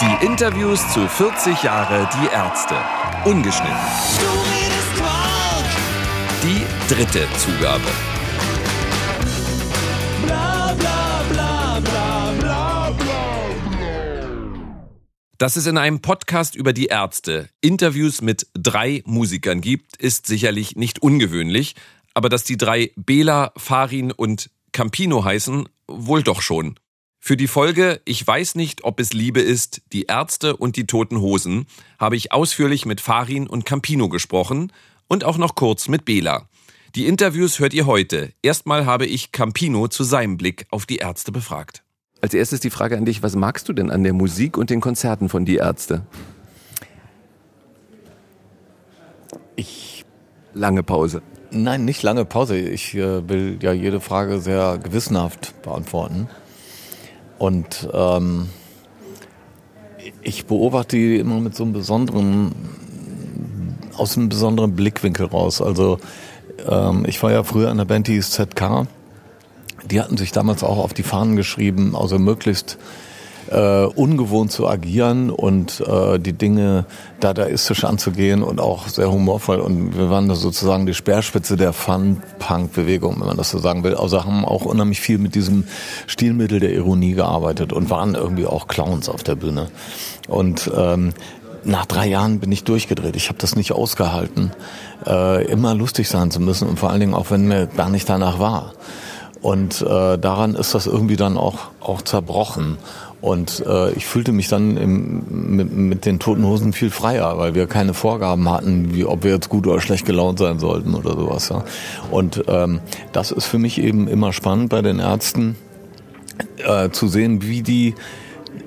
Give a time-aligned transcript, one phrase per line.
[0.00, 2.74] Die Interviews zu 40 Jahre Die Ärzte.
[3.24, 3.76] Ungeschnitten.
[6.42, 7.84] Die dritte Zugabe.
[15.38, 20.74] Dass es in einem Podcast über die Ärzte Interviews mit drei Musikern gibt, ist sicherlich
[20.74, 21.76] nicht ungewöhnlich.
[22.14, 26.80] Aber dass die drei Bela, Farin und Campino heißen, wohl doch schon.
[27.26, 31.22] Für die Folge Ich weiß nicht, ob es Liebe ist, die Ärzte und die toten
[31.22, 31.64] Hosen
[31.98, 34.70] habe ich ausführlich mit Farin und Campino gesprochen
[35.08, 36.50] und auch noch kurz mit Bela.
[36.94, 38.34] Die Interviews hört ihr heute.
[38.42, 41.82] Erstmal habe ich Campino zu seinem Blick auf die Ärzte befragt.
[42.20, 44.82] Als erstes die Frage an dich, was magst du denn an der Musik und den
[44.82, 46.04] Konzerten von Die Ärzte?
[49.56, 50.04] Ich.
[50.52, 51.22] Lange Pause.
[51.50, 52.58] Nein, nicht lange Pause.
[52.58, 56.28] Ich äh, will ja jede Frage sehr gewissenhaft beantworten.
[57.44, 58.48] Und ähm,
[60.22, 62.52] ich beobachte die immer mit so einem besonderen,
[63.98, 65.60] aus einem besonderen Blickwinkel raus.
[65.60, 65.98] Also
[66.66, 68.86] ähm, ich war ja früher in der Band, die ist ZK.
[69.84, 72.78] Die hatten sich damals auch auf die Fahnen geschrieben, also möglichst
[73.54, 76.86] äh, ungewohnt zu agieren und äh, die Dinge
[77.20, 79.60] dadaistisch anzugehen und auch sehr humorvoll.
[79.60, 83.94] Und wir waren da sozusagen die Speerspitze der Fun-Punk-Bewegung, wenn man das so sagen will.
[83.94, 85.64] Also haben auch unheimlich viel mit diesem
[86.06, 89.68] Stilmittel der Ironie gearbeitet und waren irgendwie auch Clowns auf der Bühne.
[90.28, 91.12] Und ähm,
[91.62, 93.16] nach drei Jahren bin ich durchgedreht.
[93.16, 94.50] Ich habe das nicht ausgehalten,
[95.06, 98.08] äh, immer lustig sein zu müssen und vor allen Dingen auch, wenn mir gar nicht
[98.08, 98.72] danach war.
[99.40, 102.78] Und äh, daran ist das irgendwie dann auch, auch zerbrochen.
[103.20, 107.54] Und äh, ich fühlte mich dann im, mit, mit den Toten Hosen viel freier, weil
[107.54, 111.12] wir keine Vorgaben hatten, wie ob wir jetzt gut oder schlecht gelaunt sein sollten oder
[111.12, 111.48] sowas.
[111.48, 111.64] Ja.
[112.10, 112.80] Und ähm,
[113.12, 115.56] das ist für mich eben immer spannend bei den Ärzten
[116.58, 117.94] äh, zu sehen, wie die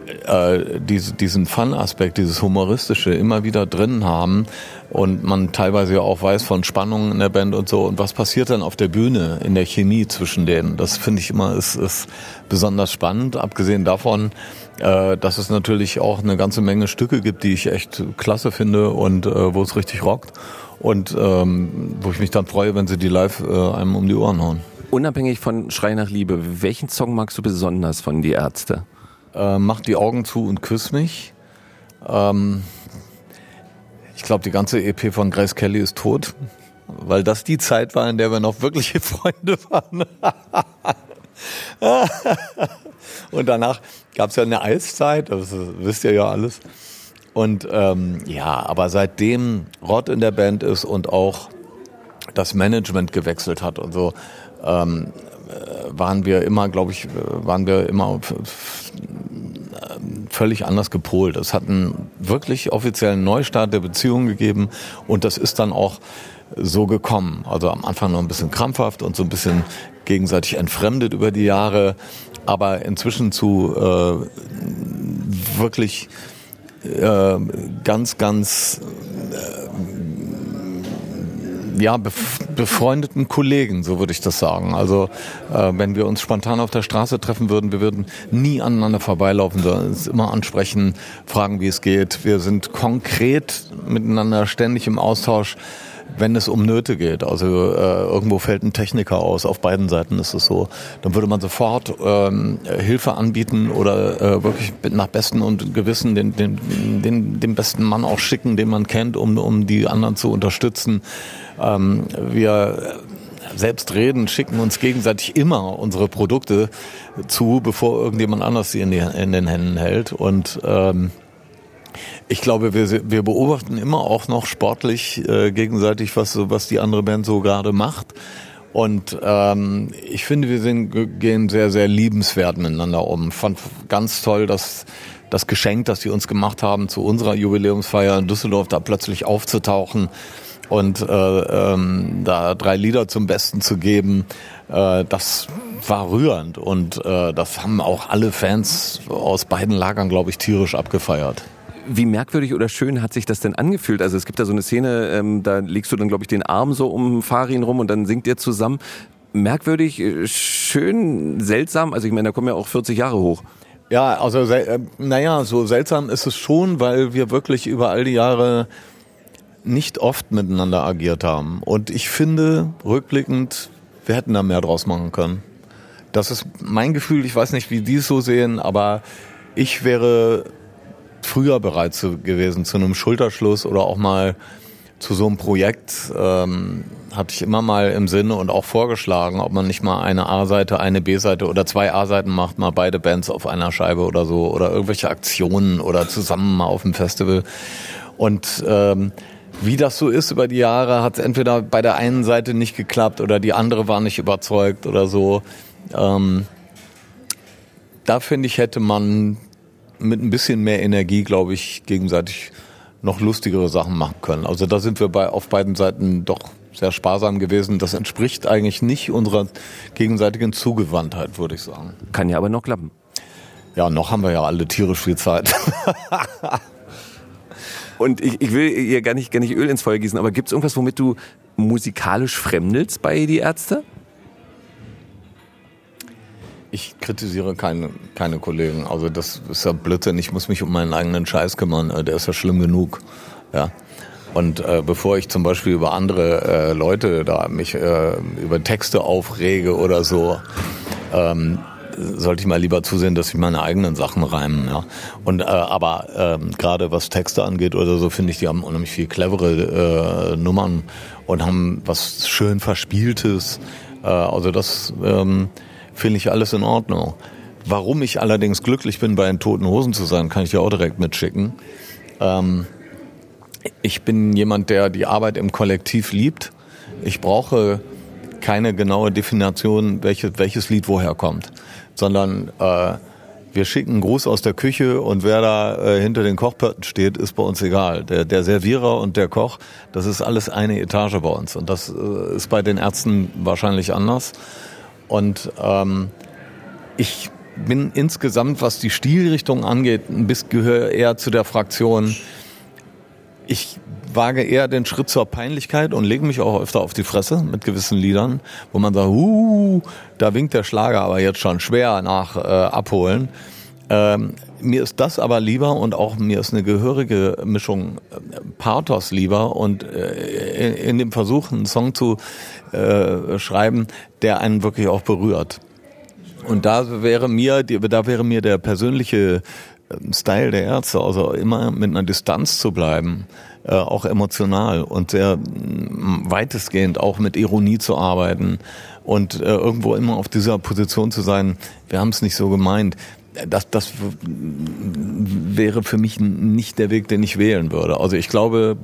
[0.08, 4.46] äh, diese, diesen Fun-Aspekt, dieses Humoristische immer wieder drin haben
[4.90, 8.14] und man teilweise ja auch weiß von Spannungen in der Band und so und was
[8.14, 10.78] passiert dann auf der Bühne in der Chemie zwischen denen.
[10.78, 12.08] Das finde ich immer ist, ist
[12.50, 14.32] besonders spannend, abgesehen davon,
[14.80, 18.92] äh, dass es natürlich auch eine ganze Menge Stücke gibt, die ich echt klasse finde
[18.92, 20.32] und äh, wo es richtig rockt
[20.80, 24.16] und ähm, wo ich mich dann freue, wenn sie die live äh, einem um die
[24.16, 24.62] Ohren hauen.
[24.90, 28.84] Unabhängig von Schrei nach Liebe, welchen Song magst du besonders von Die Ärzte?
[29.38, 31.34] Äh, mach die Augen zu und küss mich.
[32.08, 32.64] Ähm,
[34.16, 36.34] ich glaube, die ganze EP von Grace Kelly ist tot,
[36.88, 40.06] weil das die Zeit war, in der wir noch wirkliche Freunde waren.
[43.32, 43.80] und danach
[44.16, 46.60] gab es ja eine Eiszeit, das wisst ihr ja alles.
[47.36, 51.50] Und ähm, ja, aber seitdem Rod in der Band ist und auch
[52.34, 54.14] das Management gewechselt hat und so,
[54.64, 55.14] ähm,
[55.48, 58.20] äh, waren wir immer, glaube ich, äh, waren wir immer
[60.30, 61.36] völlig anders gepolt.
[61.38, 64.70] Es hat einen wirklich offiziellen Neustart der Beziehung gegeben
[65.08, 66.00] und das ist dann auch
[66.56, 67.46] so gekommen.
[67.48, 69.64] Also am Anfang noch ein bisschen krampfhaft und so ein bisschen
[70.06, 71.96] gegenseitig entfremdet über die Jahre,
[72.46, 76.08] aber inzwischen zu äh, wirklich
[76.84, 77.38] äh,
[77.84, 78.82] ganz, ganz
[81.80, 84.74] ja, befreundeten Kollegen, so würde ich das sagen.
[84.74, 85.10] Also
[85.54, 89.62] äh, wenn wir uns spontan auf der Straße treffen würden, wir würden nie aneinander vorbeilaufen,
[89.62, 90.96] sondern uns immer ansprechen,
[91.26, 92.24] fragen, wie es geht.
[92.26, 95.58] Wir sind konkret miteinander ständig im Austausch
[96.18, 97.24] wenn es um Nöte geht.
[97.24, 100.70] Also äh, irgendwo fällt ein Techniker aus, auf beiden Seiten ist es so.
[101.02, 106.36] Dann würde man sofort ähm, Hilfe anbieten oder äh, wirklich nach Besten und Gewissen den,
[106.36, 106.60] den,
[107.02, 111.02] den, den besten Mann auch schicken, den man kennt, um, um die anderen zu unterstützen.
[111.60, 113.02] Ähm, wir
[113.56, 116.70] selbst reden, schicken uns gegenseitig immer unsere Produkte
[117.28, 120.14] zu, bevor irgendjemand anders sie in, die, in den Händen hält.
[120.14, 121.12] Und ähm,
[122.28, 127.04] ich glaube, wir, wir beobachten immer auch noch sportlich äh, gegenseitig, was, was die andere
[127.04, 128.14] Band so gerade macht.
[128.74, 133.32] Und ähm, ich finde, wir sind, gehen sehr, sehr liebenswert miteinander um.
[133.32, 134.86] Fand ganz toll, dass
[135.30, 140.10] das Geschenk, das die uns gemacht haben, zu unserer Jubiläumsfeier in Düsseldorf da plötzlich aufzutauchen
[140.70, 144.26] und äh, ähm, da drei Lieder zum Besten zu geben,
[144.70, 145.48] äh, das
[145.88, 150.76] war rührend und äh, das haben auch alle Fans aus beiden Lagern, glaube ich, tierisch
[150.76, 151.44] abgefeiert.
[151.90, 154.02] Wie merkwürdig oder schön hat sich das denn angefühlt?
[154.02, 156.44] Also es gibt da so eine Szene, ähm, da legst du dann, glaube ich, den
[156.44, 158.80] Arm so um Farin rum und dann singt ihr zusammen.
[159.34, 161.94] Merkwürdig, äh, schön, seltsam.
[161.94, 163.44] Also ich meine, da kommen ja auch 40 Jahre hoch.
[163.90, 168.12] Ja, also äh, naja, so seltsam ist es schon, weil wir wirklich über all die
[168.12, 168.68] Jahre
[169.64, 171.62] nicht oft miteinander agiert haben.
[171.64, 173.70] Und ich finde, rückblickend,
[174.06, 175.44] wir hätten da mehr draus machen können.
[176.12, 179.04] Das ist mein Gefühl, ich weiß nicht, wie die es so sehen, aber
[179.56, 180.46] ich wäre
[181.28, 184.36] früher bereit zu, gewesen zu einem Schulterschluss oder auch mal
[185.00, 186.84] zu so einem Projekt ähm,
[187.16, 190.80] hatte ich immer mal im Sinne und auch vorgeschlagen, ob man nicht mal eine A-Seite,
[190.80, 194.72] eine B-Seite oder zwei A-Seiten macht, mal beide Bands auf einer Scheibe oder so oder
[194.72, 197.44] irgendwelche Aktionen oder zusammen mal auf dem Festival.
[198.18, 199.12] Und ähm,
[199.62, 202.76] wie das so ist über die Jahre, hat es entweder bei der einen Seite nicht
[202.76, 205.44] geklappt oder die andere war nicht überzeugt oder so.
[205.96, 206.48] Ähm,
[208.06, 209.38] da finde ich, hätte man
[210.00, 212.52] mit ein bisschen mehr Energie, glaube ich, gegenseitig
[213.02, 214.46] noch lustigere Sachen machen können.
[214.46, 216.40] Also da sind wir bei, auf beiden Seiten doch
[216.74, 217.80] sehr sparsam gewesen.
[217.80, 219.48] Das entspricht eigentlich nicht unserer
[219.96, 221.94] gegenseitigen Zugewandtheit, würde ich sagen.
[222.12, 222.92] Kann ja aber noch klappen.
[223.76, 225.54] Ja, noch haben wir ja alle tierisch viel Zeit.
[227.98, 230.50] Und ich, ich will ihr gar nicht, gar nicht Öl ins Feuer gießen, aber gibt
[230.50, 231.16] es irgendwas, womit du
[231.56, 233.84] musikalisch fremdelst bei die Ärzte?
[236.70, 238.88] Ich kritisiere keine, keine Kollegen.
[238.88, 240.18] Also das ist ja Blödsinn.
[240.18, 241.92] Ich muss mich um meinen eigenen Scheiß kümmern.
[241.92, 243.00] Äh, der ist ja schlimm genug.
[243.54, 243.72] Ja.
[244.34, 249.02] Und äh, bevor ich zum Beispiel über andere äh, Leute da mich äh, über Texte
[249.02, 250.38] aufrege oder so,
[251.14, 251.60] ähm,
[251.98, 254.68] sollte ich mal lieber zusehen, dass ich meine eigenen Sachen reimen.
[254.68, 254.84] Ja.
[255.24, 258.92] Und äh, aber ähm, gerade was Texte angeht oder so, finde ich, die haben unheimlich
[258.92, 260.84] viel clevere äh, Nummern
[261.26, 263.60] und haben was schön verspieltes.
[264.04, 265.50] Äh, also das ähm,
[265.98, 267.16] finde ich alles in Ordnung.
[267.66, 270.70] Warum ich allerdings glücklich bin, bei den Toten Hosen zu sein, kann ich dir auch
[270.70, 271.54] direkt mitschicken.
[272.20, 272.66] Ähm,
[273.82, 276.52] ich bin jemand, der die Arbeit im Kollektiv liebt.
[277.04, 277.82] Ich brauche
[278.40, 281.52] keine genaue Definition, welches, welches Lied woher kommt,
[281.96, 282.94] sondern äh,
[283.54, 287.18] wir schicken einen Gruß aus der Küche und wer da äh, hinter den Kochpötten steht,
[287.18, 288.04] ist bei uns egal.
[288.04, 289.58] Der, der Servierer und der Koch,
[289.92, 291.56] das ist alles eine Etage bei uns.
[291.56, 294.34] Und das äh, ist bei den Ärzten wahrscheinlich anders.
[295.08, 296.10] Und ähm,
[296.98, 297.30] ich
[297.66, 302.16] bin insgesamt, was die Stilrichtung angeht, ein bisschen gehöre eher zu der Fraktion.
[303.48, 303.80] Ich
[304.14, 307.64] wage eher den Schritt zur Peinlichkeit und lege mich auch öfter auf die Fresse mit
[307.64, 308.42] gewissen Liedern,
[308.74, 309.82] wo man sagt, uh,
[310.18, 313.30] da winkt der Schlager aber jetzt schon schwer nach äh, abholen.
[313.90, 319.12] Ähm, mir ist das aber lieber und auch mir ist eine gehörige Mischung äh, Pathos
[319.12, 322.18] lieber und äh, in, in, dem Versuch, einen Song zu
[322.72, 323.88] äh, schreiben,
[324.22, 325.60] der einen wirklich auch berührt.
[326.48, 329.42] Und da wäre mir, da wäre mir der persönliche
[329.92, 333.28] ähm, Style der Ärzte, also immer mit einer Distanz zu bleiben,
[333.64, 338.60] äh, auch emotional und sehr weitestgehend auch mit Ironie zu arbeiten
[339.04, 341.58] und äh, irgendwo immer auf dieser Position zu sein,
[341.90, 342.98] wir haben es nicht so gemeint.
[343.48, 348.00] Das, das wäre für mich nicht der Weg, den ich wählen würde.
[348.00, 348.78] Also ich glaube,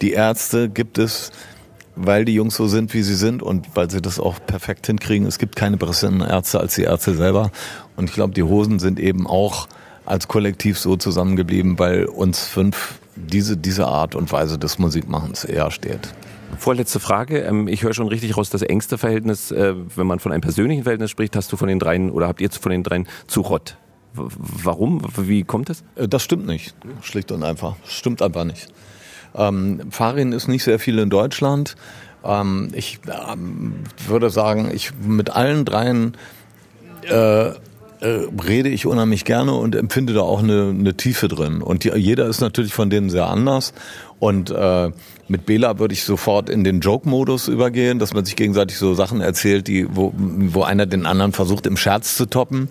[0.00, 1.32] die Ärzte gibt es,
[1.96, 5.26] weil die Jungs so sind, wie sie sind und weil sie das auch perfekt hinkriegen.
[5.26, 7.50] Es gibt keine besseren Ärzte als die Ärzte selber.
[7.96, 9.68] Und ich glaube, die Hosen sind eben auch
[10.04, 15.70] als Kollektiv so zusammengeblieben, weil uns fünf diese, diese Art und Weise des Musikmachens eher
[15.70, 16.12] steht.
[16.58, 17.40] Vorletzte Frage.
[17.40, 20.84] Ähm, ich höre schon richtig raus, das engste Verhältnis, äh, wenn man von einem persönlichen
[20.84, 23.76] Verhältnis spricht, hast du von den dreien oder habt ihr von den dreien zu Rott.
[24.14, 25.02] Warum?
[25.16, 25.84] Wie kommt das?
[25.96, 26.74] Äh, das stimmt nicht.
[27.02, 27.76] Schlicht und einfach.
[27.86, 28.68] Stimmt einfach nicht.
[29.34, 31.76] Ähm, Farin ist nicht sehr viel in Deutschland.
[32.24, 36.16] Ähm, ich ähm, würde sagen, ich mit allen dreien
[37.02, 37.52] äh,
[38.02, 41.62] äh, rede ich unheimlich gerne und empfinde da auch eine, eine Tiefe drin.
[41.62, 43.72] Und die, jeder ist natürlich von denen sehr anders.
[44.18, 44.90] Und äh,
[45.28, 49.20] mit Bela würde ich sofort in den Joke-Modus übergehen, dass man sich gegenseitig so Sachen
[49.20, 52.68] erzählt, die, wo, wo einer den anderen versucht, im Scherz zu toppen.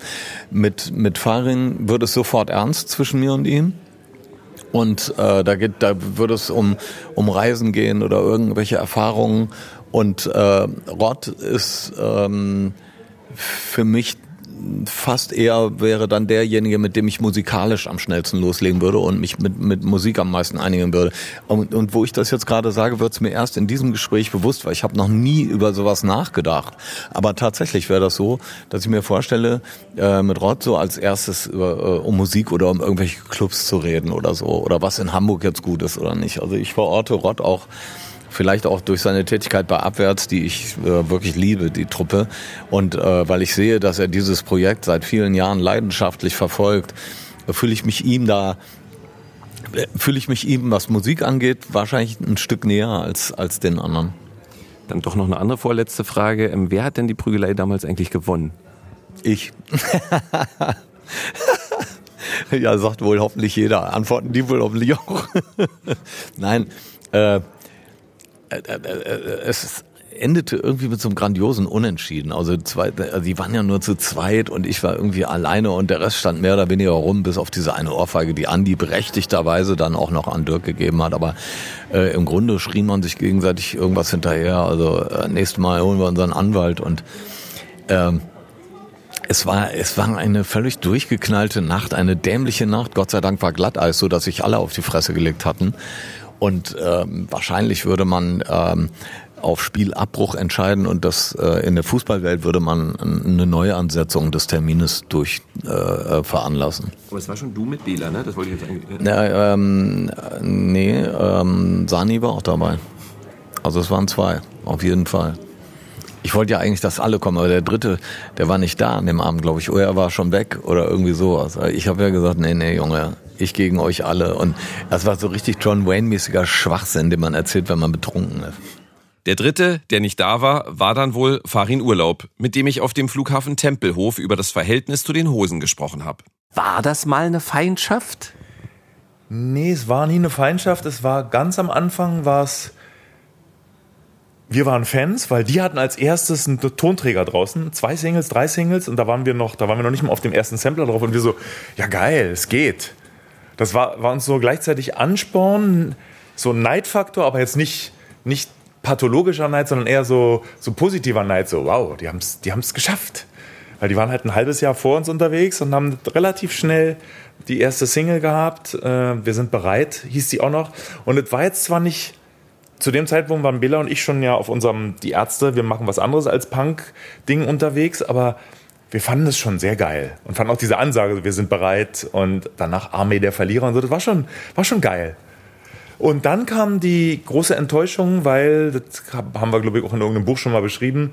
[0.49, 3.73] Mit, mit Farin würde es sofort ernst zwischen mir und ihm.
[4.73, 6.75] Und äh, da geht, da würde es um,
[7.15, 9.49] um Reisen gehen oder irgendwelche Erfahrungen.
[9.91, 12.73] Und äh, Rott ist ähm,
[13.33, 14.17] für mich
[14.85, 19.39] fast eher wäre dann derjenige, mit dem ich musikalisch am schnellsten loslegen würde und mich
[19.39, 21.11] mit, mit Musik am meisten einigen würde.
[21.47, 24.31] Und, und wo ich das jetzt gerade sage, wird es mir erst in diesem Gespräch
[24.31, 26.73] bewusst, weil ich habe noch nie über sowas nachgedacht.
[27.11, 28.39] Aber tatsächlich wäre das so,
[28.69, 29.61] dass ich mir vorstelle,
[29.97, 33.77] äh, mit Rod so als erstes über, äh, um Musik oder um irgendwelche Clubs zu
[33.77, 34.45] reden oder so.
[34.45, 36.41] Oder was in Hamburg jetzt gut ist oder nicht.
[36.41, 37.67] Also ich verorte Rod auch
[38.31, 42.27] vielleicht auch durch seine Tätigkeit bei Abwärts, die ich äh, wirklich liebe, die Truppe.
[42.69, 46.93] Und äh, weil ich sehe, dass er dieses Projekt seit vielen Jahren leidenschaftlich verfolgt,
[47.47, 48.57] äh, fühle ich mich ihm da
[49.73, 53.79] äh, fühle ich mich ihm, was Musik angeht, wahrscheinlich ein Stück näher als, als den
[53.79, 54.13] anderen.
[54.87, 56.47] Dann doch noch eine andere vorletzte Frage.
[56.47, 58.51] Ähm, wer hat denn die Prügelei damals eigentlich gewonnen?
[59.23, 59.51] Ich.
[62.51, 63.93] ja, sagt wohl hoffentlich jeder.
[63.93, 65.27] Antworten die wohl hoffentlich auch.
[66.37, 66.67] Nein,
[67.11, 67.41] äh,
[69.45, 69.85] es ist
[70.21, 72.31] endete irgendwie mit so einem grandiosen Unentschieden.
[72.31, 75.89] Also, zwei, also die waren ja nur zu zweit und ich war irgendwie alleine und
[75.89, 79.75] der Rest stand mehr oder weniger rum, bis auf diese eine Ohrfeige, die Andi berechtigterweise
[79.75, 81.13] dann auch noch an Dirk gegeben hat.
[81.13, 81.35] Aber
[81.93, 84.57] äh, im Grunde schrie man sich gegenseitig irgendwas hinterher.
[84.57, 87.03] Also äh, nächstes Mal holen wir unseren Anwalt und
[87.87, 88.21] ähm,
[89.27, 92.95] es war, es war eine völlig durchgeknallte Nacht, eine dämliche Nacht.
[92.95, 95.73] Gott sei Dank war Glatteis, so dass sich alle auf die Fresse gelegt hatten.
[96.41, 98.89] Und ähm, wahrscheinlich würde man ähm,
[99.43, 105.03] auf Spielabbruch entscheiden und das äh, in der Fußballwelt würde man eine Neuansetzung des Termines
[105.07, 106.93] durch äh, äh, veranlassen.
[107.11, 108.23] Aber es war schon du mit Bela, ne?
[108.25, 109.05] Das wollte ich jetzt eigentlich.
[109.05, 110.09] Ja, ähm,
[110.41, 112.79] nee, ähm, Sani war auch dabei.
[113.61, 115.35] Also es waren zwei, auf jeden Fall.
[116.23, 117.99] Ich wollte ja eigentlich, dass alle kommen, aber der dritte,
[118.39, 119.69] der war nicht da an dem Abend, glaube ich.
[119.69, 121.59] Oder er war schon weg oder irgendwie sowas.
[121.71, 124.35] Ich habe ja gesagt, nee, nee, Junge, ich gegen euch alle.
[124.35, 124.55] Und
[124.89, 128.57] das war so richtig John Wayne-mäßiger Schwachsinn, den man erzählt, wenn man betrunken ist.
[129.27, 132.93] Der dritte, der nicht da war, war dann wohl Farin Urlaub, mit dem ich auf
[132.93, 136.23] dem Flughafen Tempelhof über das Verhältnis zu den Hosen gesprochen habe.
[136.53, 138.33] War das mal eine Feindschaft?
[139.29, 140.85] Nee, es war nie eine Feindschaft.
[140.85, 142.71] Es war ganz am Anfang war es.
[144.49, 148.89] Wir waren Fans, weil die hatten als erstes einen Tonträger draußen, zwei Singles, drei Singles
[148.89, 150.85] und da waren wir noch, da waren wir noch nicht mal auf dem ersten Sampler
[150.85, 151.35] drauf und wir so,
[151.77, 152.93] ja geil, es geht.
[153.57, 155.95] Das war, war uns so gleichzeitig Ansporn,
[156.35, 157.93] so ein Neidfaktor, aber jetzt nicht,
[158.23, 158.49] nicht
[158.81, 162.73] pathologischer Neid, sondern eher so, so positiver Neid, so wow, die haben es die haben's
[162.73, 163.27] geschafft.
[163.79, 166.97] Weil die waren halt ein halbes Jahr vor uns unterwegs und haben relativ schnell
[167.47, 168.75] die erste Single gehabt.
[168.75, 170.71] Äh, wir sind bereit, hieß die auch noch.
[171.05, 172.13] Und es war jetzt zwar nicht,
[172.77, 175.87] zu dem Zeitpunkt waren Billa und ich schon ja auf unserem Die Ärzte, wir machen
[175.87, 178.37] was anderes als Punk-Ding unterwegs, aber
[178.91, 182.49] wir fanden es schon sehr geil und fanden auch diese Ansage, wir sind bereit und
[182.57, 185.15] danach Armee der Verlierer und so, das war schon, war schon geil.
[185.97, 190.25] Und dann kam die große Enttäuschung, weil, das haben wir, glaube ich, auch in irgendeinem
[190.25, 191.11] Buch schon mal beschrieben,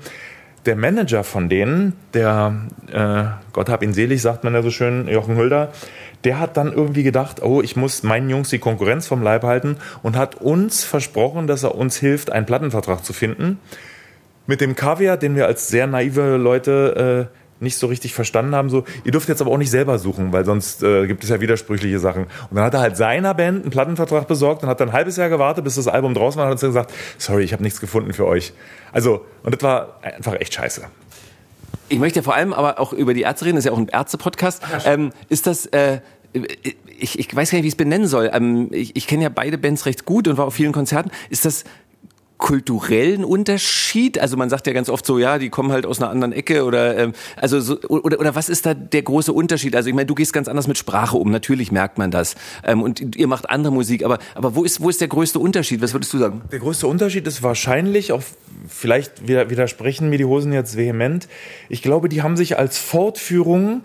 [0.65, 5.07] der Manager von denen, der, äh, Gott hab ihn selig, sagt man ja so schön,
[5.07, 5.71] Jochen Hülder,
[6.25, 9.77] der hat dann irgendwie gedacht, oh, ich muss meinen Jungs die Konkurrenz vom Leib halten
[10.03, 13.59] und hat uns versprochen, dass er uns hilft, einen Plattenvertrag zu finden.
[14.47, 18.69] Mit dem Kaviar, den wir als sehr naive Leute äh, nicht so richtig verstanden haben,
[18.69, 21.41] so, ihr dürft jetzt aber auch nicht selber suchen, weil sonst äh, gibt es ja
[21.41, 22.23] widersprüchliche Sachen.
[22.23, 25.17] Und dann hat er halt seiner Band einen Plattenvertrag besorgt und hat dann ein halbes
[25.17, 27.81] Jahr gewartet, bis das Album draußen war und hat uns gesagt, sorry, ich habe nichts
[27.81, 28.53] gefunden für euch.
[28.91, 30.83] Also, und das war einfach echt scheiße.
[31.89, 33.87] Ich möchte vor allem aber auch über die Ärzte reden, das ist ja auch ein
[33.87, 34.61] Ärzte-Podcast.
[34.85, 35.99] Ähm, ist das, äh,
[36.99, 38.29] ich, ich weiß gar nicht, wie ich es benennen soll.
[38.31, 41.11] Ähm, ich ich kenne ja beide Bands recht gut und war auf vielen Konzerten.
[41.29, 41.63] Ist das
[42.39, 44.17] kulturellen Unterschied?
[44.17, 46.65] Also man sagt ja ganz oft so, ja, die kommen halt aus einer anderen Ecke
[46.65, 49.75] oder ähm, also so, oder oder was ist da der große Unterschied?
[49.75, 52.81] Also ich meine, du gehst ganz anders mit Sprache um, natürlich merkt man das ähm,
[52.81, 55.81] und ihr macht andere Musik, aber aber wo ist wo ist der größte Unterschied?
[55.81, 56.41] Was würdest du sagen?
[56.51, 58.23] Der größte Unterschied ist wahrscheinlich auch
[58.67, 61.27] vielleicht widersprechen mir die Hosen jetzt vehement.
[61.67, 63.81] Ich glaube, die haben sich als Fortführung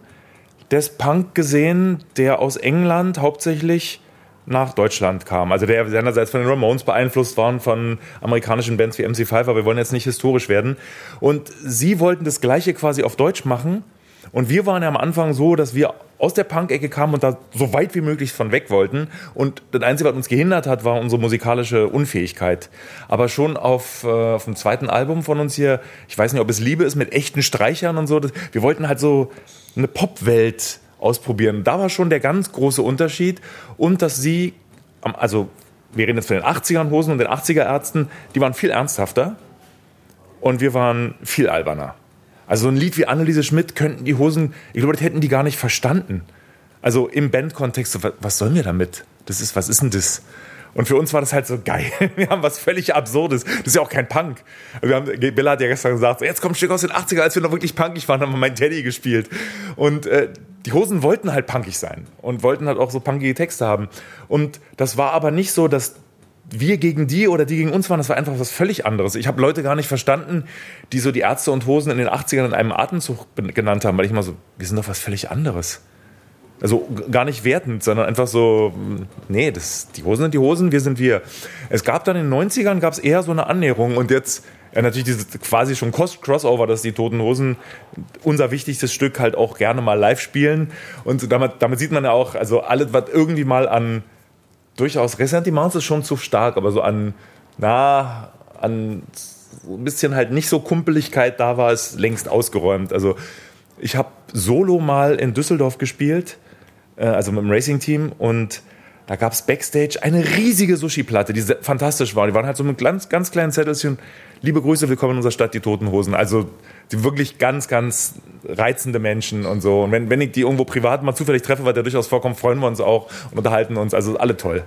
[0.71, 4.01] des Punk gesehen, der aus England hauptsächlich
[4.47, 5.53] nach Deutschland kam.
[5.53, 9.65] Also der einerseits von den Ramones beeinflusst waren, von amerikanischen Bands wie MC5, aber wir
[9.65, 10.77] wollen jetzt nicht historisch werden.
[11.21, 13.85] Und sie wollten das Gleiche quasi auf Deutsch machen.
[14.33, 17.39] Und wir waren ja am Anfang so, dass wir aus der Punk-Ecke kamen und da
[17.55, 19.09] so weit wie möglich von weg wollten.
[19.35, 22.71] Und das Einzige, was uns gehindert hat, war unsere musikalische Unfähigkeit.
[23.09, 26.49] Aber schon auf, äh, auf dem zweiten Album von uns hier, ich weiß nicht, ob
[26.49, 29.33] es Liebe ist, mit echten Streichern und so, das, wir wollten halt so
[29.77, 31.65] eine Popwelt ausprobieren.
[31.65, 33.41] Da war schon der ganz große Unterschied
[33.77, 34.55] und dass sie,
[35.03, 35.49] also
[35.93, 39.37] wir reden jetzt von den 80ern Hosen und den 80er Ärzten, die waren viel ernsthafter
[40.41, 41.95] und wir waren viel alberner.
[42.47, 45.29] Also so ein Lied wie Anneliese Schmidt könnten die Hosen, ich glaube, das hätten die
[45.29, 46.23] gar nicht verstanden.
[46.83, 49.05] Also im Bandkontext, was sollen wir damit?
[49.27, 50.23] Das ist, was ist denn das?
[50.75, 51.87] Und für uns war das halt so geil.
[52.17, 53.45] Wir haben was völlig Absurdes.
[53.45, 54.43] Das ist ja auch kein Punk.
[54.83, 57.37] Wir haben, Bella hat ja gestern gesagt, jetzt kommt ein Stück aus den 80er, als
[57.37, 59.31] wir noch wirklich punkig waren, haben wir mein Teddy gespielt.
[59.77, 60.31] Und äh,
[60.67, 63.89] die Hosen wollten halt punkig sein und wollten halt auch so punkige Texte haben.
[64.29, 65.97] Und das war aber nicht so, dass
[66.51, 69.15] wir gegen die oder die gegen uns waren, das war einfach was völlig anderes.
[69.15, 70.45] Ich habe Leute gar nicht verstanden,
[70.93, 74.05] die so die Ärzte und Hosen in den 80ern in einem Atemzug genannt haben, weil
[74.05, 75.83] ich immer so, wir sind doch was völlig anderes.
[76.61, 78.73] Also gar nicht wertend, sondern einfach so,
[79.29, 81.23] nee, das, die Hosen sind die Hosen, wir sind wir.
[81.69, 84.83] Es gab dann in den 90ern gab es eher so eine Annäherung und jetzt ja,
[84.83, 87.57] natürlich dieses quasi schon Crossover, dass die Toten Hosen
[88.25, 90.73] unser wichtigstes Stück halt auch gerne mal live spielen.
[91.05, 94.03] Und damit, damit sieht man ja auch, also alles, was irgendwie mal an
[94.77, 97.15] durchaus Ressentiments ist schon zu stark, aber so an,
[97.57, 99.05] na, an
[99.65, 102.93] so ein bisschen halt nicht so Kumpeligkeit da war, ist längst ausgeräumt.
[102.93, 103.15] Also
[103.79, 106.39] ich habe solo mal in Düsseldorf gespielt,
[106.97, 108.63] äh, also mit dem Racing-Team und
[109.07, 112.27] da gab es Backstage eine riesige Sushi-Platte, die fantastisch war.
[112.27, 113.99] Die waren halt so mit ganz, ganz kleinen Zettelchen.
[114.41, 116.15] Liebe Grüße, willkommen in unserer Stadt, die Toten Hosen.
[116.15, 116.49] Also
[116.91, 118.15] die wirklich ganz, ganz
[118.47, 119.83] reizende Menschen und so.
[119.83, 122.59] Und wenn, wenn ich die irgendwo privat mal zufällig treffe, weil der durchaus vorkommt, freuen
[122.61, 123.93] wir uns auch und unterhalten uns.
[123.93, 124.65] Also alle toll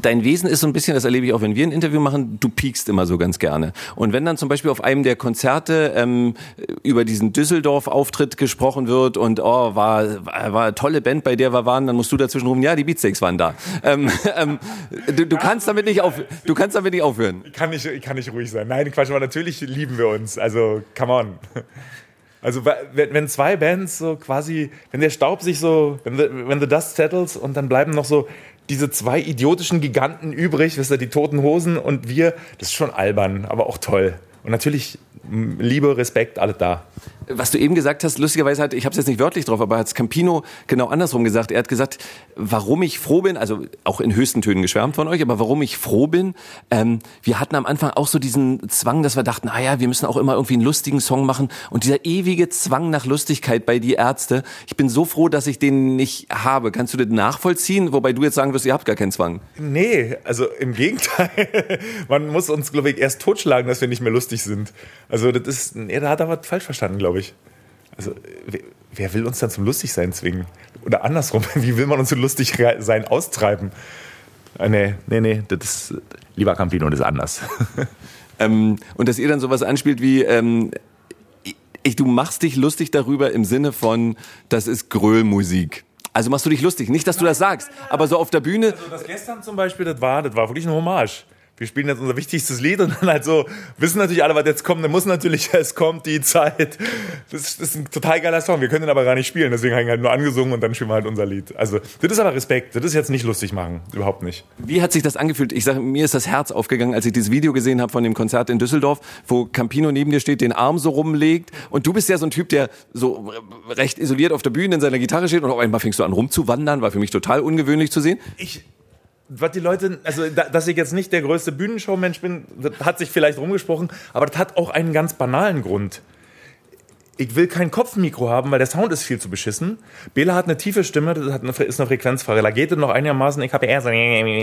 [0.00, 2.38] dein Wesen ist so ein bisschen, das erlebe ich auch, wenn wir ein Interview machen,
[2.40, 3.72] du piekst immer so ganz gerne.
[3.96, 6.34] Und wenn dann zum Beispiel auf einem der Konzerte ähm,
[6.82, 11.66] über diesen Düsseldorf-Auftritt gesprochen wird und oh, war, war eine tolle Band, bei der wir
[11.66, 13.54] waren, dann musst du dazwischen rufen, ja, die Beatsteaks waren da.
[13.82, 14.58] Ähm, ähm,
[15.06, 17.42] du, du kannst damit nicht auf, du kannst damit nicht aufhören.
[17.44, 18.68] Ich kann nicht, ich kann nicht ruhig sein.
[18.68, 20.38] Nein, Quatsch, aber natürlich lieben wir uns.
[20.38, 21.38] Also, come on.
[22.44, 26.60] Also wenn, wenn zwei Bands so quasi, wenn der Staub sich so, wenn the, when
[26.60, 28.28] the dust settles und dann bleiben noch so
[28.68, 32.90] diese zwei idiotischen Giganten übrig, wisst ihr, die toten Hosen und wir, das ist schon
[32.90, 34.14] albern, aber auch toll.
[34.42, 34.98] Und natürlich
[35.30, 36.84] Liebe, Respekt, alles da.
[37.28, 39.78] Was du eben gesagt hast, lustigerweise hat, ich habe es jetzt nicht wörtlich drauf, aber
[39.78, 41.50] hat Campino genau andersrum gesagt.
[41.50, 41.98] Er hat gesagt,
[42.36, 45.76] warum ich froh bin, also auch in höchsten Tönen geschwärmt von euch, aber warum ich
[45.76, 46.34] froh bin,
[46.70, 49.88] ähm, wir hatten am Anfang auch so diesen Zwang, dass wir dachten, ah ja, wir
[49.88, 53.78] müssen auch immer irgendwie einen lustigen Song machen und dieser ewige Zwang nach Lustigkeit bei
[53.78, 54.42] die Ärzte.
[54.66, 56.72] Ich bin so froh, dass ich den nicht habe.
[56.72, 57.92] Kannst du den nachvollziehen?
[57.92, 59.40] Wobei du jetzt sagen wirst, ihr habt gar keinen Zwang.
[59.58, 61.30] Nee, also im Gegenteil.
[62.08, 64.72] Man muss uns, glaube ich, erst totschlagen, dass wir nicht mehr lustig sind.
[65.08, 67.13] Also das ist, da hat er was falsch verstanden, glaube ich.
[67.96, 68.14] Also
[68.92, 70.46] wer, will uns dann zum Lustigsein zwingen?
[70.84, 73.70] Oder andersrum, wie will man uns zum Lustigsein austreiben?
[74.58, 75.94] Ah, nee, nee, nee, das ist,
[76.36, 77.40] lieber Campino, das ist anders.
[78.38, 80.70] ähm, und dass ihr dann sowas anspielt wie, ähm,
[81.82, 84.16] ich, du machst dich lustig darüber im Sinne von,
[84.48, 85.84] das ist Grölmusik.
[86.12, 86.88] Also machst du dich lustig.
[86.88, 88.68] Nicht, dass du das sagst, aber so auf der Bühne.
[88.68, 91.24] Also das gestern zum Beispiel, das war, das war wirklich ein Hommage
[91.64, 93.46] wir spielen jetzt unser wichtigstes Lied und dann halt so,
[93.78, 96.76] wissen natürlich alle, was jetzt kommt, dann muss natürlich, es kommt die Zeit.
[97.30, 99.86] Das, ist ein total geiler Song, wir können den aber gar nicht spielen, deswegen haben
[99.86, 101.56] wir halt nur angesungen und dann spielen wir halt unser Lied.
[101.56, 104.44] Also, das ist aber Respekt, das ist jetzt nicht lustig machen, überhaupt nicht.
[104.58, 105.52] Wie hat sich das angefühlt?
[105.52, 108.12] Ich sage, mir ist das Herz aufgegangen, als ich dieses Video gesehen habe von dem
[108.12, 112.10] Konzert in Düsseldorf, wo Campino neben dir steht, den Arm so rumlegt und du bist
[112.10, 113.32] ja so ein Typ, der so
[113.70, 116.12] recht isoliert auf der Bühne in seiner Gitarre steht und auf einmal fängst du an
[116.12, 118.18] rumzuwandern, war für mich total ungewöhnlich zu sehen.
[118.36, 118.64] Ich
[119.28, 123.10] was die Leute, also dass ich jetzt nicht der größte Bühnenshowmensch bin, das hat sich
[123.10, 126.02] vielleicht rumgesprochen, aber das hat auch einen ganz banalen Grund.
[127.16, 129.78] Ich will kein Kopfmikro haben, weil der Sound ist viel zu beschissen.
[130.14, 132.42] Bela hat eine tiefe Stimme, das eine, ist eine Frequenzfrage.
[132.42, 133.90] Da geht es noch einigermaßen, ich habe eher so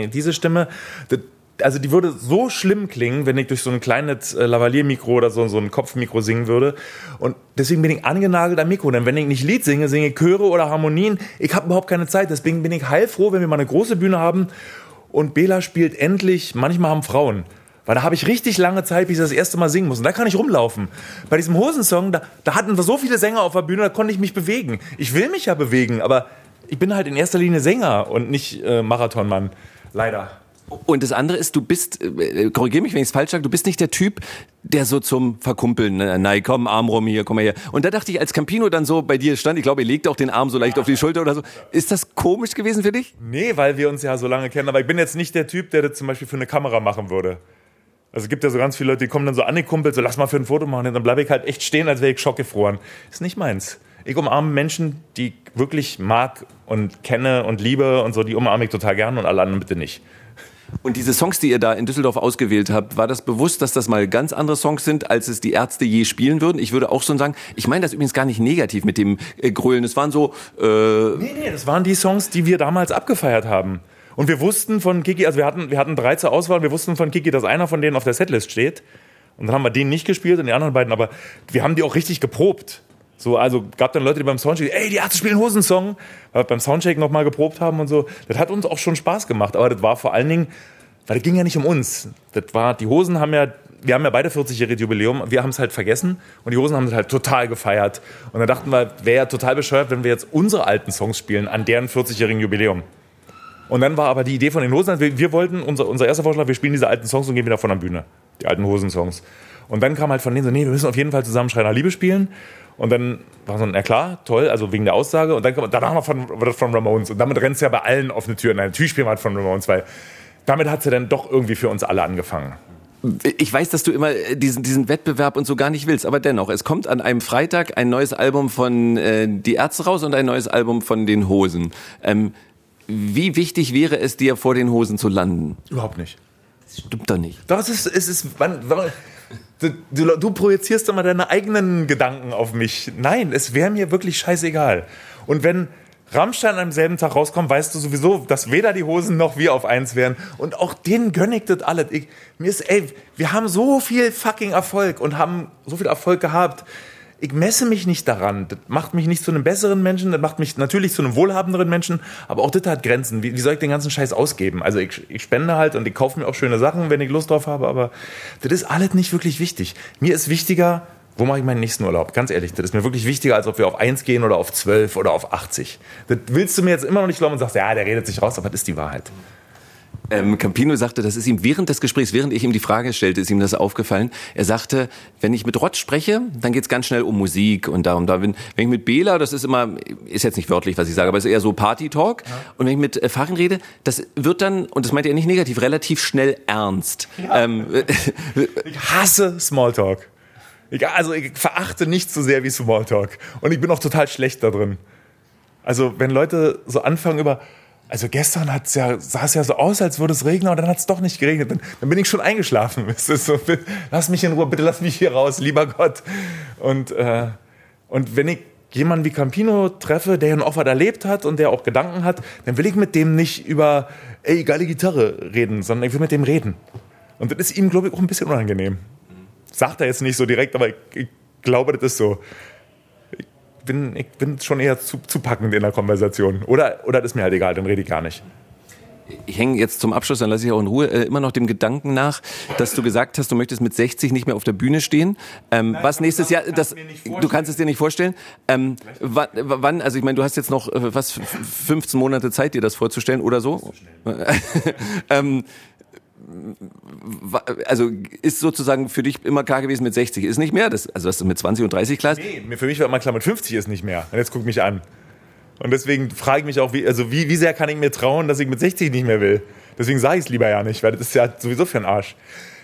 [0.07, 0.69] diese Stimme.
[1.09, 1.19] Das,
[1.63, 5.30] also die würde so schlimm klingen, wenn ich durch so ein kleines äh, Lavalier-Mikro oder
[5.30, 6.76] so, so ein Kopfmikro singen würde.
[7.19, 8.91] Und deswegen bin ich angenagelt am Mikro.
[8.91, 11.19] Denn wenn ich nicht Lied singe, singe ich Chöre oder Harmonien.
[11.39, 12.30] Ich habe überhaupt keine Zeit.
[12.30, 14.47] Deswegen bin ich heilfroh, wenn wir mal eine große Bühne haben
[15.12, 17.43] und Bela spielt endlich, manchmal haben Frauen.
[17.86, 19.97] Weil da habe ich richtig lange Zeit, bis ich das erste Mal singen muss.
[19.97, 20.88] Und da kann ich rumlaufen.
[21.30, 24.13] Bei diesem Hosensong, da, da hatten wir so viele Sänger auf der Bühne, da konnte
[24.13, 24.80] ich mich bewegen.
[24.97, 26.28] Ich will mich ja bewegen, aber
[26.67, 29.50] ich bin halt in erster Linie Sänger und nicht äh, Marathonmann.
[29.93, 30.32] Leider.
[30.86, 33.49] Und das andere ist, du bist, äh, korrigier mich, wenn ich es falsch sage, du
[33.49, 34.21] bist nicht der Typ,
[34.63, 36.17] der so zum Verkumpeln, ne?
[36.17, 37.53] nein, komm, Arm rum hier, komm mal her.
[37.71, 40.10] Und da dachte ich, als Campino dann so bei dir stand, ich glaube, er legte
[40.10, 41.41] auch den Arm so leicht auf die Schulter oder so.
[41.71, 43.15] Ist das komisch gewesen für dich?
[43.19, 44.69] Nee, weil wir uns ja so lange kennen.
[44.69, 47.10] Aber ich bin jetzt nicht der Typ, der das zum Beispiel für eine Kamera machen
[47.10, 47.38] würde.
[48.13, 49.93] Also es gibt ja so ganz viele Leute, die kommen dann so an die Kumpel,
[49.93, 50.88] so lass mal für ein Foto machen.
[50.88, 52.77] Und dann bleibe ich halt echt stehen, als wäre ich schockgefroren.
[53.10, 53.79] Ist nicht meins.
[54.03, 58.63] Ich umarme Menschen, die ich wirklich mag und kenne und liebe und so, die umarme
[58.63, 60.01] ich total gern und alle anderen bitte nicht.
[60.84, 63.88] Und diese Songs, die ihr da in Düsseldorf ausgewählt habt, war das bewusst, dass das
[63.88, 66.60] mal ganz andere Songs sind, als es die Ärzte je spielen würden?
[66.60, 69.51] Ich würde auch so sagen, ich meine das übrigens gar nicht negativ mit dem äh,
[69.51, 69.84] Grölen.
[69.84, 70.34] Es waren so.
[70.60, 70.65] Äh
[71.17, 73.81] nee, nee, das waren die Songs, die wir damals abgefeiert haben.
[74.15, 76.95] Und wir wussten von Kiki, also wir hatten, wir hatten drei zur Auswahl, wir wussten
[76.95, 78.84] von Kiki, dass einer von denen auf der Setlist steht.
[79.38, 81.10] Und dann haben wir den nicht gespielt und die anderen beiden, aber
[81.51, 82.84] wir haben die auch richtig geprobt.
[83.21, 85.95] So, also gab dann Leute, die beim Soundcheck, ey, die Ärzte spielen Hosensong,
[86.34, 88.07] weil wir beim Soundcheck nochmal geprobt haben und so.
[88.27, 90.47] Das hat uns auch schon Spaß gemacht, aber das war vor allen Dingen,
[91.05, 92.10] weil das ging ja nicht um uns.
[92.34, 93.53] Das war, die Hosen haben ja,
[93.84, 96.88] wir haben ja beide 40-jähriges Jubiläum, wir haben es halt vergessen und die Hosen haben
[96.88, 98.01] es halt total gefeiert.
[98.34, 101.47] Und dann dachten wir, wäre ja total bescheuert, wenn wir jetzt unsere alten Songs spielen
[101.47, 102.81] an deren 40-jährigen Jubiläum.
[103.69, 106.23] Und dann war aber die Idee von den Hosen, wir, wir wollten, unser, unser erster
[106.23, 108.03] Vorschlag, wir spielen diese alten Songs und gehen wieder von der Bühne.
[108.41, 109.23] Die alten Hosensongs.
[109.67, 111.71] Und dann kam halt von denen so, nee, wir müssen auf jeden Fall zusammen Schreiner
[111.71, 112.27] Liebe spielen.
[112.77, 115.36] Und dann war so, na klar, toll, also wegen der Aussage.
[115.36, 117.12] Und dann kam, danach noch von, von Ramones.
[117.12, 118.58] Und damit rennt es ja bei allen offene Türen.
[118.58, 119.84] Nein, natürlich spielen wir halt von Ramones, weil
[120.45, 122.54] damit hat es ja dann doch irgendwie für uns alle angefangen.
[123.38, 126.49] Ich weiß, dass du immer diesen, diesen Wettbewerb und so gar nicht willst, aber dennoch,
[126.49, 130.25] es kommt an einem Freitag ein neues Album von äh, Die Ärzte raus und ein
[130.25, 131.71] neues Album von den Hosen.
[132.04, 132.34] Ähm,
[132.88, 135.58] wie wichtig wäre es dir, vor den Hosen zu landen?
[135.69, 136.17] Überhaupt nicht.
[136.75, 137.39] Das stimmt doch nicht.
[137.47, 138.62] Doch, es ist, es ist, wann,
[139.60, 142.91] Du, du, du, projizierst immer deine eigenen Gedanken auf mich.
[142.97, 144.88] Nein, es wäre mir wirklich scheißegal.
[145.27, 145.67] Und wenn
[146.12, 149.63] Rammstein am selben Tag rauskommt, weißt du sowieso, dass weder die Hosen noch wir auf
[149.63, 150.17] eins wären.
[150.38, 151.86] Und auch denen ich das alles.
[151.91, 152.07] Ich,
[152.39, 156.65] mir ist, ey, wir haben so viel fucking Erfolg und haben so viel Erfolg gehabt.
[157.23, 158.47] Ich messe mich nicht daran.
[158.47, 161.69] Das macht mich nicht zu einem besseren Menschen, das macht mich natürlich zu einem wohlhabenderen
[161.69, 163.21] Menschen, aber auch das hat Grenzen.
[163.21, 164.63] Wie, wie soll ich den ganzen Scheiß ausgeben?
[164.63, 167.29] Also ich, ich spende halt und ich kaufe mir auch schöne Sachen, wenn ich Lust
[167.29, 167.91] drauf habe, aber
[168.41, 169.75] das ist alles nicht wirklich wichtig.
[169.99, 172.13] Mir ist wichtiger, wo mache ich meinen nächsten Urlaub?
[172.13, 174.51] Ganz ehrlich, das ist mir wirklich wichtiger, als ob wir auf 1 gehen oder auf
[174.51, 175.77] 12 oder auf 80.
[176.07, 178.19] Das willst du mir jetzt immer noch nicht glauben und sagst, ja, der redet sich
[178.19, 179.12] raus, aber das ist die Wahrheit.
[180.12, 183.21] Ähm, Campino sagte, das ist ihm während des Gesprächs, während ich ihm die Frage stellte,
[183.21, 184.12] ist ihm das aufgefallen.
[184.36, 184.89] Er sagte,
[185.21, 188.08] wenn ich mit Rott spreche, dann geht's ganz schnell um Musik und darum.
[188.08, 189.69] Da, wenn, wenn ich mit Bela, das ist immer,
[190.06, 192.24] ist jetzt nicht wörtlich, was ich sage, aber es ist eher so Party-Talk.
[192.28, 192.32] Ja.
[192.58, 195.28] Und wenn ich mit äh, Farin rede, das wird dann, und das meint er nicht
[195.28, 197.08] negativ, relativ schnell ernst.
[197.17, 197.45] Ja.
[197.45, 197.67] Ähm,
[198.65, 200.10] ich hasse Smalltalk.
[200.71, 203.17] Ich, also ich verachte nicht so sehr wie Smalltalk.
[203.39, 204.78] Und ich bin auch total schlecht da drin.
[205.63, 207.39] Also wenn Leute so anfangen über
[207.91, 210.69] also gestern hat's ja, sah es ja so aus, als würde es regnen, aber dann
[210.69, 211.51] hat es doch nicht geregnet.
[211.51, 212.86] Dann, dann, bin ich schon eingeschlafen.
[212.97, 213.38] So,
[213.91, 216.01] lass mich in Ruhe, bitte lass mich hier raus, lieber Gott.
[216.60, 217.27] Und, äh,
[217.89, 218.39] und wenn ich
[218.71, 222.58] jemanden wie Campino treffe, der noch was erlebt hat und der auch Gedanken hat, dann
[222.58, 223.89] will ich mit dem nicht über,
[224.23, 226.56] ey, geile Gitarre reden, sondern ich will mit dem reden.
[227.19, 228.77] Und das ist ihm, glaube ich, auch ein bisschen unangenehm.
[229.51, 231.08] Sagt er jetzt nicht so direkt, aber ich, ich
[231.41, 232.19] glaube, das ist so
[233.63, 236.43] bin, ich bin schon eher zu, zu packend in der Konversation.
[236.43, 238.24] Oder, oder das ist mir halt egal, dann rede ich gar nicht.
[239.26, 241.47] Ich hänge jetzt zum Abschluss, dann lasse ich auch in Ruhe, äh, immer noch dem
[241.47, 242.21] Gedanken nach,
[242.58, 245.17] dass du gesagt hast, du möchtest mit 60 nicht mehr auf der Bühne stehen.
[245.52, 248.15] Ähm, Nein, was nächstes Jahr, das, du kannst es dir nicht vorstellen.
[248.47, 252.62] Ähm, wann, also ich meine, du hast jetzt noch äh, was 15 Monate Zeit, dir
[252.62, 253.74] das vorzustellen oder so.
[255.10, 255.43] ähm,
[257.65, 260.69] also ist sozusagen für dich immer klar gewesen mit 60, ist nicht mehr?
[260.69, 262.15] Das, also das ist mit 20 und 30 klar?
[262.15, 264.07] Nee, für mich war immer klar, mit 50 ist nicht mehr.
[264.12, 264.81] Und jetzt guck mich an.
[265.60, 268.27] Und deswegen frage ich mich auch, wie, also wie, wie sehr kann ich mir trauen,
[268.27, 269.43] dass ich mit 60 nicht mehr will?
[269.77, 272.15] Deswegen sage ich es lieber ja nicht, weil das ist ja sowieso für einen Arsch.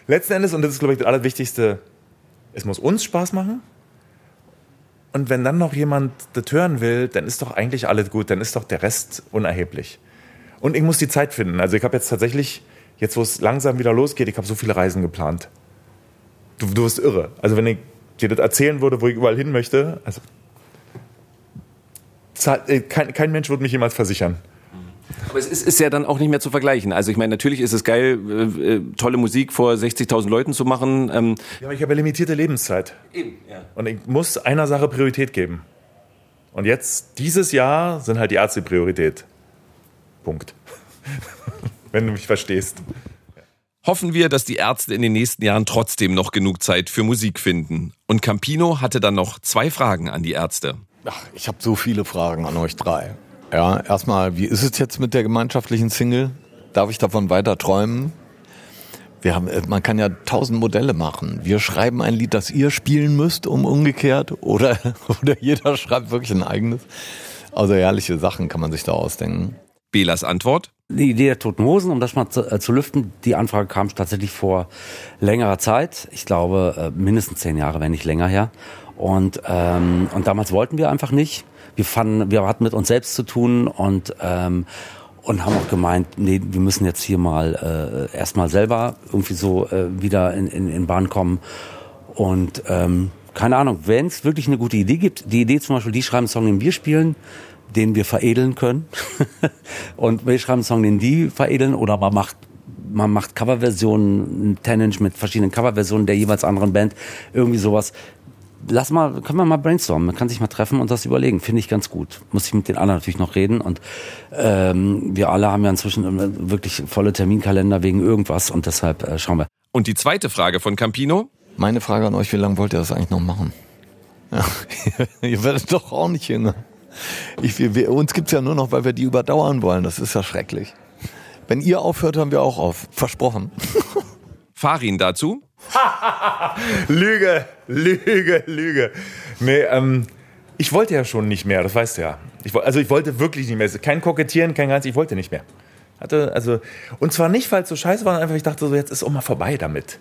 [0.08, 1.80] Letzten Endes, und das ist, glaube ich, das Allerwichtigste,
[2.54, 3.62] es muss uns Spaß machen.
[5.13, 8.41] Und wenn dann noch jemand das hören will, dann ist doch eigentlich alles gut, dann
[8.41, 10.00] ist doch der Rest unerheblich.
[10.60, 11.60] Und ich muss die Zeit finden.
[11.60, 12.63] Also ich habe jetzt tatsächlich
[12.98, 15.50] jetzt wo es langsam wieder losgeht, ich habe so viele Reisen geplant.
[16.58, 17.32] Du, du wirst irre.
[17.42, 17.78] Also wenn ich
[18.20, 20.22] dir das erzählen würde, wo ich überall hin möchte, also
[22.68, 24.38] äh, kein, kein Mensch würde mich jemals versichern.
[25.30, 26.92] Aber es ist, ist, ja dann auch nicht mehr zu vergleichen.
[26.92, 30.66] Also ich meine, natürlich ist es geil, äh, äh tolle Musik vor 60.000 Leuten zu
[30.66, 31.10] machen.
[31.14, 32.94] Ähm ja, aber ich habe ja limitierte Lebenszeit.
[33.14, 33.62] Eben, ja.
[33.76, 35.62] Und ich muss einer Sache Priorität geben.
[36.52, 39.26] Und jetzt, dieses Jahr, sind halt die Ärzte Priorität.
[40.24, 40.54] Punkt.
[41.98, 42.78] wenn du mich verstehst.
[43.84, 47.40] Hoffen wir, dass die Ärzte in den nächsten Jahren trotzdem noch genug Zeit für Musik
[47.40, 47.94] finden.
[48.06, 50.76] Und Campino hatte dann noch zwei Fragen an die Ärzte.
[51.06, 53.16] Ach, ich habe so viele Fragen an euch drei.
[53.52, 56.30] Ja, erstmal, wie ist es jetzt mit der gemeinschaftlichen Single?
[56.74, 58.14] Darf ich davon weiter träumen?
[59.22, 61.40] Wir haben, äh, man kann ja tausend Modelle machen.
[61.44, 64.78] Wir schreiben ein Lied, das ihr spielen müsst, um umgekehrt, oder,
[65.22, 66.82] oder jeder schreibt wirklich ein eigenes.
[67.54, 69.56] Also herrliche Sachen kann man sich da ausdenken.
[69.98, 70.70] Belas Antwort?
[70.90, 73.90] Die Idee der Toten Hosen, um das mal zu, äh, zu lüften, die Anfrage kam
[73.90, 74.68] tatsächlich vor
[75.20, 76.08] längerer Zeit.
[76.12, 78.52] Ich glaube, äh, mindestens zehn Jahre, wenn nicht länger her.
[78.96, 81.46] Und, ähm, und damals wollten wir einfach nicht.
[81.76, 84.68] Wir fanden, wir hatten mit uns selbst zu tun und, ähm,
[85.24, 89.68] und haben auch gemeint, nee, wir müssen jetzt hier mal äh, erstmal selber irgendwie so
[89.70, 91.40] äh, wieder in, in, in Bahn kommen.
[92.14, 95.92] Und ähm, keine Ahnung, wenn es wirklich eine gute Idee gibt, die Idee zum Beispiel,
[95.92, 97.16] die schreiben Song, den wir spielen,
[97.75, 98.86] den wir veredeln können.
[99.97, 102.38] und wir schreiben einen Song, den die veredeln oder man macht
[102.91, 106.95] man macht Coverversionen, ein Ten-Inch mit verschiedenen Coverversionen der jeweils anderen Band,
[107.34, 107.93] irgendwie sowas.
[108.69, 111.60] Lass mal, können wir mal brainstormen, man kann sich mal treffen und das überlegen, finde
[111.60, 112.21] ich ganz gut.
[112.32, 113.80] Muss ich mit den anderen natürlich noch reden und
[114.34, 119.38] ähm, wir alle haben ja inzwischen wirklich volle Terminkalender wegen irgendwas und deshalb äh, schauen
[119.38, 119.47] wir.
[119.71, 121.30] Und die zweite Frage von Campino?
[121.56, 123.53] Meine Frage an euch, wie lange wollt ihr das eigentlich noch machen?
[124.32, 124.43] Ja,
[125.21, 126.56] ihr werdet doch auch nicht jünger.
[127.41, 129.84] Ich, wir, uns gibt's ja nur noch, weil wir die überdauern wollen.
[129.84, 130.73] Das ist ja schrecklich.
[131.47, 132.88] Wenn ihr aufhört, hören wir auch auf.
[132.91, 133.52] Versprochen.
[134.54, 135.43] Farin dazu?
[136.88, 138.91] Lüge, Lüge, Lüge.
[139.39, 140.08] Nee, ähm,
[140.58, 142.17] ich wollte ja schon nicht mehr, das weißt du ja.
[142.43, 143.69] Ich, also ich wollte wirklich nicht mehr.
[143.69, 145.43] Kein Kokettieren, kein ganz, ich wollte nicht mehr.
[146.00, 146.60] Hatte, also,
[147.00, 149.10] und zwar nicht, weil es so scheiße war, einfach ich dachte so, jetzt ist auch
[149.10, 150.00] mal vorbei damit.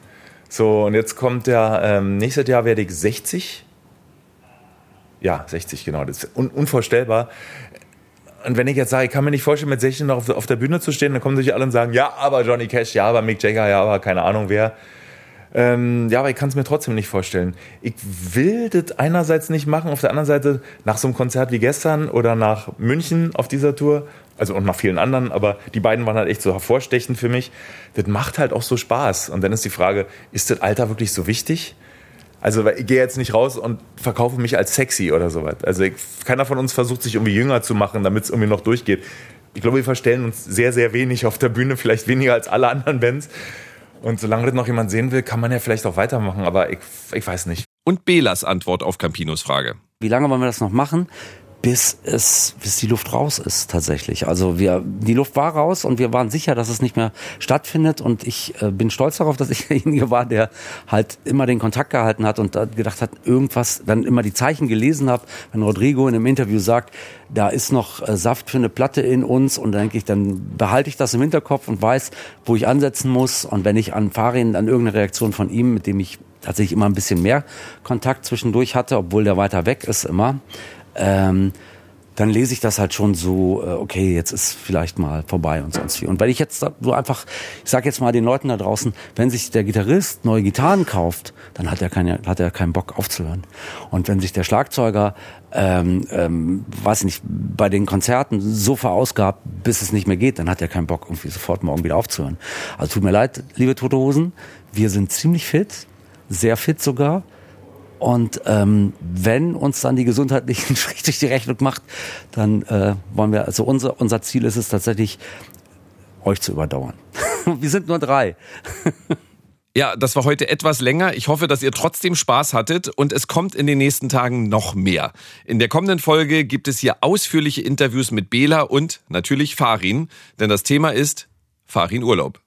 [0.48, 3.65] So, und jetzt kommt der, ähm, nächstes Jahr werde ich 60
[5.20, 6.04] ja, 60, genau.
[6.04, 7.28] Das ist un unvorstellbar.
[8.46, 10.56] Und wenn ich jetzt sage, ich kann mir nicht vorstellen, mit 16 noch auf, der
[10.56, 13.22] Bühne zu stehen, dann kommen sich alle und sagen, ja, aber Johnny Cash, ja, aber
[13.22, 14.74] Mick Jagger, ja, aber keine Ahnung wer.
[15.54, 17.54] Ähm, ja, aber ich kann es mir trotzdem nicht vorstellen.
[17.80, 17.94] Ich
[18.34, 22.08] will das einerseits nicht machen, auf der anderen Seite nach so einem Konzert wie gestern
[22.08, 26.16] oder nach München auf dieser Tour, also und nach vielen anderen, aber die beiden waren
[26.16, 27.50] halt echt so hervorstechend für mich.
[27.94, 29.30] Das macht halt auch so Spaß.
[29.30, 31.74] Und dann ist die Frage, ist das Alter wirklich so wichtig?
[32.40, 35.56] Also ich gehe jetzt nicht raus und verkaufe mich als sexy oder sowas.
[35.64, 35.94] Also ich,
[36.24, 39.02] keiner von uns versucht sich irgendwie jünger zu machen, damit es irgendwie noch durchgeht.
[39.54, 42.68] Ich glaube, wir verstellen uns sehr, sehr wenig auf der Bühne, vielleicht weniger als alle
[42.68, 43.28] anderen Bands.
[44.02, 46.78] Und solange das noch jemand sehen will, kann man ja vielleicht auch weitermachen, aber ich,
[47.12, 47.64] ich weiß nicht.
[47.84, 49.76] Und Belas Antwort auf Campinos Frage.
[50.00, 51.08] Wie lange wollen wir das noch machen?
[51.66, 54.28] Bis es, bis die Luft raus ist tatsächlich.
[54.28, 58.00] Also wir, die Luft war raus und wir waren sicher, dass es nicht mehr stattfindet.
[58.00, 60.50] Und ich äh, bin stolz darauf, dass ich derjenige war, der
[60.86, 65.10] halt immer den Kontakt gehalten hat und gedacht hat, irgendwas, dann immer die Zeichen gelesen
[65.10, 66.94] habe, wenn Rodrigo in einem Interview sagt,
[67.34, 69.58] da ist noch äh, Saft für eine Platte in uns.
[69.58, 72.12] Und dann denke ich, dann behalte ich das im Hinterkopf und weiß,
[72.44, 73.44] wo ich ansetzen muss.
[73.44, 76.86] Und wenn ich an Farin, an irgendeine Reaktion von ihm, mit dem ich tatsächlich immer
[76.86, 77.42] ein bisschen mehr
[77.82, 80.38] Kontakt zwischendurch hatte, obwohl der weiter weg ist immer,
[80.96, 81.52] ähm,
[82.16, 85.74] dann lese ich das halt schon so, äh, okay, jetzt ist vielleicht mal vorbei und
[85.74, 86.06] sonst wie.
[86.06, 87.26] Und wenn ich jetzt so einfach,
[87.62, 91.34] ich sag jetzt mal den Leuten da draußen, wenn sich der Gitarrist neue Gitarren kauft,
[91.54, 93.42] dann hat er, keine, hat er keinen Bock aufzuhören.
[93.90, 95.14] Und wenn sich der Schlagzeuger,
[95.52, 100.48] ähm, ähm, weiß nicht, bei den Konzerten so verausgabt, bis es nicht mehr geht, dann
[100.48, 102.38] hat er keinen Bock, irgendwie sofort morgen wieder aufzuhören.
[102.78, 104.32] Also tut mir leid, liebe Tote Hosen,
[104.72, 105.86] wir sind ziemlich fit,
[106.30, 107.22] sehr fit sogar.
[107.98, 111.82] Und ähm, wenn uns dann die gesundheitlichen Strich durch die Rechnung macht,
[112.32, 115.18] dann äh, wollen wir, also unser, unser Ziel ist es tatsächlich,
[116.24, 116.94] euch zu überdauern.
[117.44, 118.36] wir sind nur drei.
[119.76, 121.14] Ja, das war heute etwas länger.
[121.14, 124.74] Ich hoffe, dass ihr trotzdem Spaß hattet und es kommt in den nächsten Tagen noch
[124.74, 125.12] mehr.
[125.44, 130.08] In der kommenden Folge gibt es hier ausführliche Interviews mit Bela und natürlich Farin,
[130.40, 131.28] denn das Thema ist
[131.66, 132.40] Farin Urlaub.